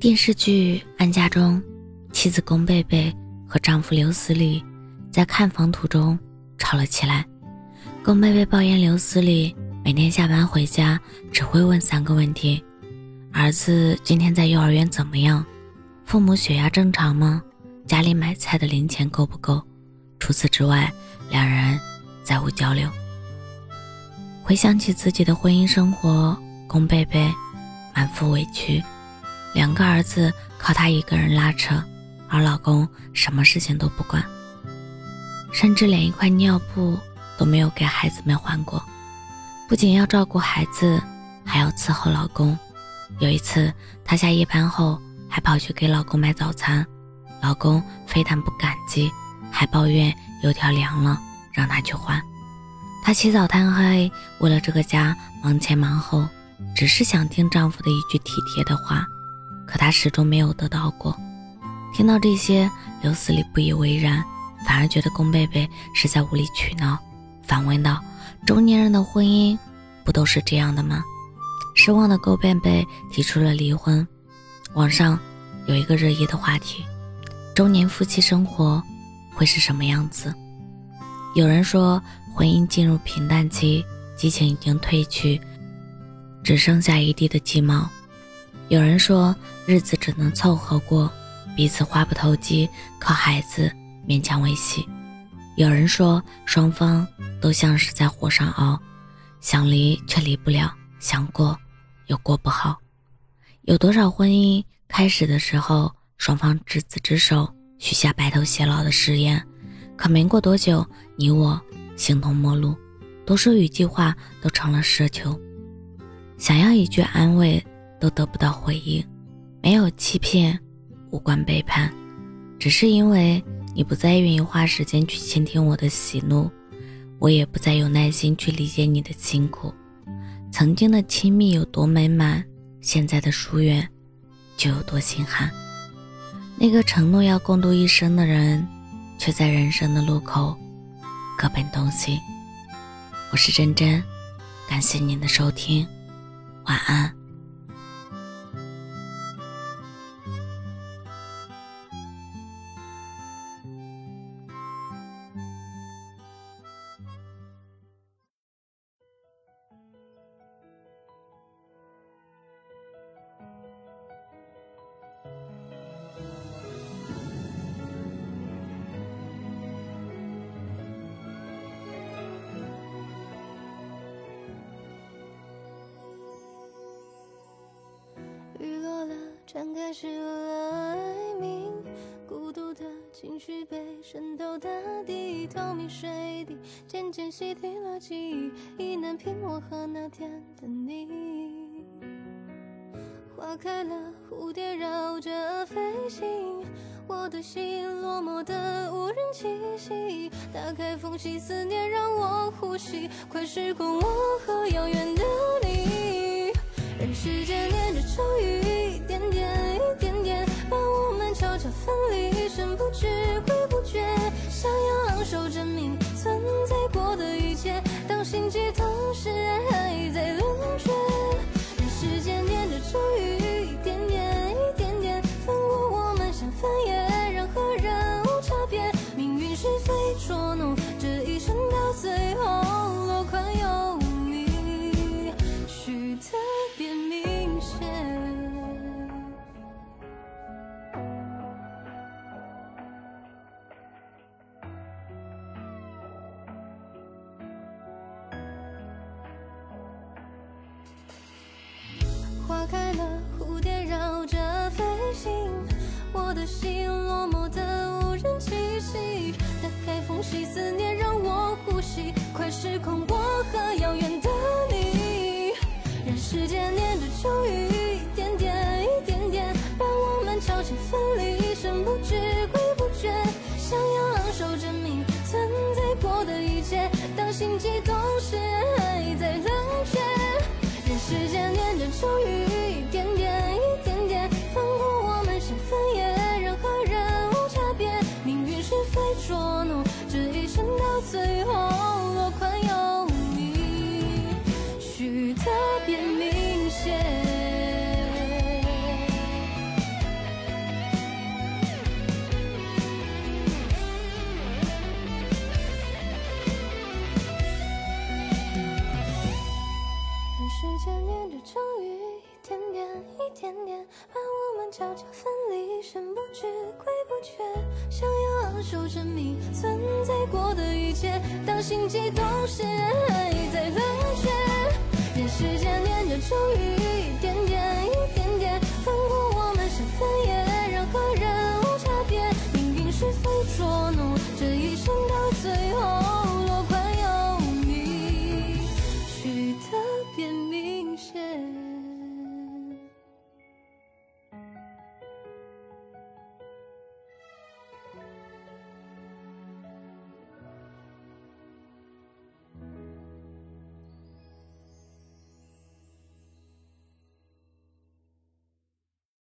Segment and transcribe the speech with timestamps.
[0.00, 1.62] 电视剧《安家》中，
[2.10, 3.14] 妻子龚贝贝
[3.46, 4.64] 和丈夫刘思礼
[5.12, 6.18] 在看房途中
[6.56, 7.22] 吵了起来。
[8.02, 9.54] 龚贝贝抱怨刘思礼
[9.84, 10.98] 每天下班回家
[11.30, 12.64] 只会问三个问题：
[13.30, 15.44] 儿子今天在幼儿园怎么样？
[16.06, 17.42] 父母血压正常吗？
[17.86, 19.62] 家里买菜的零钱够不够？
[20.18, 20.90] 除此之外，
[21.28, 21.78] 两人
[22.24, 22.88] 再无交流。
[24.42, 26.34] 回想起自己的婚姻生活，
[26.66, 27.30] 龚贝贝
[27.94, 28.82] 满腹委屈。
[29.52, 31.82] 两个儿子靠她一个人拉扯，
[32.28, 34.24] 而老公什么事情都不管，
[35.52, 36.98] 甚至连一块尿布
[37.36, 38.82] 都没有给孩子们换过。
[39.68, 41.00] 不仅要照顾孩子，
[41.44, 42.58] 还要伺候老公。
[43.18, 43.72] 有一次，
[44.04, 46.86] 她下夜班后还跑去给老公买早餐，
[47.40, 49.10] 老公非但不感激，
[49.50, 51.18] 还抱怨油条凉了，
[51.52, 52.20] 让她去换。
[53.04, 56.26] 她起早贪黑，为了这个家忙前忙后，
[56.76, 59.06] 只是想听丈夫的一句体贴的话。
[59.70, 61.16] 可他始终没有得到过。
[61.94, 62.68] 听到这些，
[63.02, 64.22] 刘思礼不以为然，
[64.66, 66.98] 反而觉得龚贝贝是在无理取闹，
[67.44, 68.02] 反问道
[68.44, 69.56] ：“中年人的婚姻
[70.04, 71.04] 不都是这样的吗？”
[71.76, 74.06] 失望的龚贝贝提出了离婚。
[74.74, 75.18] 网上
[75.66, 76.84] 有一个热议的话题：
[77.54, 78.82] 中年夫妻生活
[79.34, 80.34] 会是什么样子？
[81.36, 82.02] 有人说，
[82.34, 83.84] 婚姻进入平淡期，
[84.16, 85.40] 激情已经褪去，
[86.42, 87.88] 只剩下一地的鸡毛。
[88.70, 89.34] 有人说
[89.66, 91.12] 日子只能凑合过，
[91.56, 92.68] 彼此话不投机，
[93.00, 93.68] 靠孩子
[94.06, 94.88] 勉强维系。
[95.56, 97.04] 有人说双方
[97.40, 98.80] 都像是在火上熬，
[99.40, 101.58] 想离却离不了，想过
[102.06, 102.78] 又过不好。
[103.62, 109.44] 有多少婚姻开始的时候双方执子之手，许下白头偕老的誓言，
[109.96, 111.60] 可没过多久，你我
[111.96, 112.76] 形同陌路，
[113.26, 115.36] 多说一句话都成了奢求，
[116.38, 117.60] 想要一句安慰。
[118.00, 119.04] 都得不到回应，
[119.62, 120.58] 没有欺骗，
[121.10, 121.92] 无关背叛，
[122.58, 123.42] 只是因为
[123.74, 126.50] 你不再愿意花时间去倾听我的喜怒，
[127.18, 129.72] 我也不再有耐心去理解你的辛苦。
[130.50, 132.42] 曾经的亲密有多美满，
[132.80, 133.86] 现在的疏远
[134.56, 135.50] 就有多心寒。
[136.56, 138.66] 那个承诺要共度一生的人，
[139.18, 140.56] 却在人生的路口
[141.38, 142.18] 各奔东西。
[143.30, 144.02] 我是真真，
[144.68, 145.86] 感谢您的收听，
[146.64, 147.19] 晚安。
[179.52, 181.72] 展开始了哀鸣，
[182.24, 184.70] 孤独的情绪被渗透大
[185.04, 186.56] 地，透明水滴
[186.86, 191.84] 渐渐洗涤了记忆，意难平我和那天的你。
[193.36, 196.64] 花开了，蝴蝶绕着飞行，
[197.08, 200.30] 我的心落寞的无人栖息。
[200.54, 205.24] 打开缝隙，思念让我呼吸，快时空，我和遥远的
[205.64, 206.09] 你，
[207.00, 213.06] 任时间念着咒语一点点一点点把我们悄悄分离深不知
[213.70, 214.04] 不觉
[214.50, 216.38] 想要昂首证明存
[216.68, 219.79] 在过的一切当心悸同是爱
[256.30, 259.34] 我的心落寞的无人栖息。
[259.60, 263.16] 打开缝隙，思念让我呼吸，快失控，我
[263.50, 264.30] 和遥远的
[264.70, 265.50] 你，
[266.06, 267.59] 任时间念着咒语，
[314.12, 316.42] 把我们悄悄分离神不知
[316.78, 317.42] 鬼不觉
[317.90, 323.76] 想要昂首证明存在过的一切当心悸动时还在冷
[324.22, 324.59] 却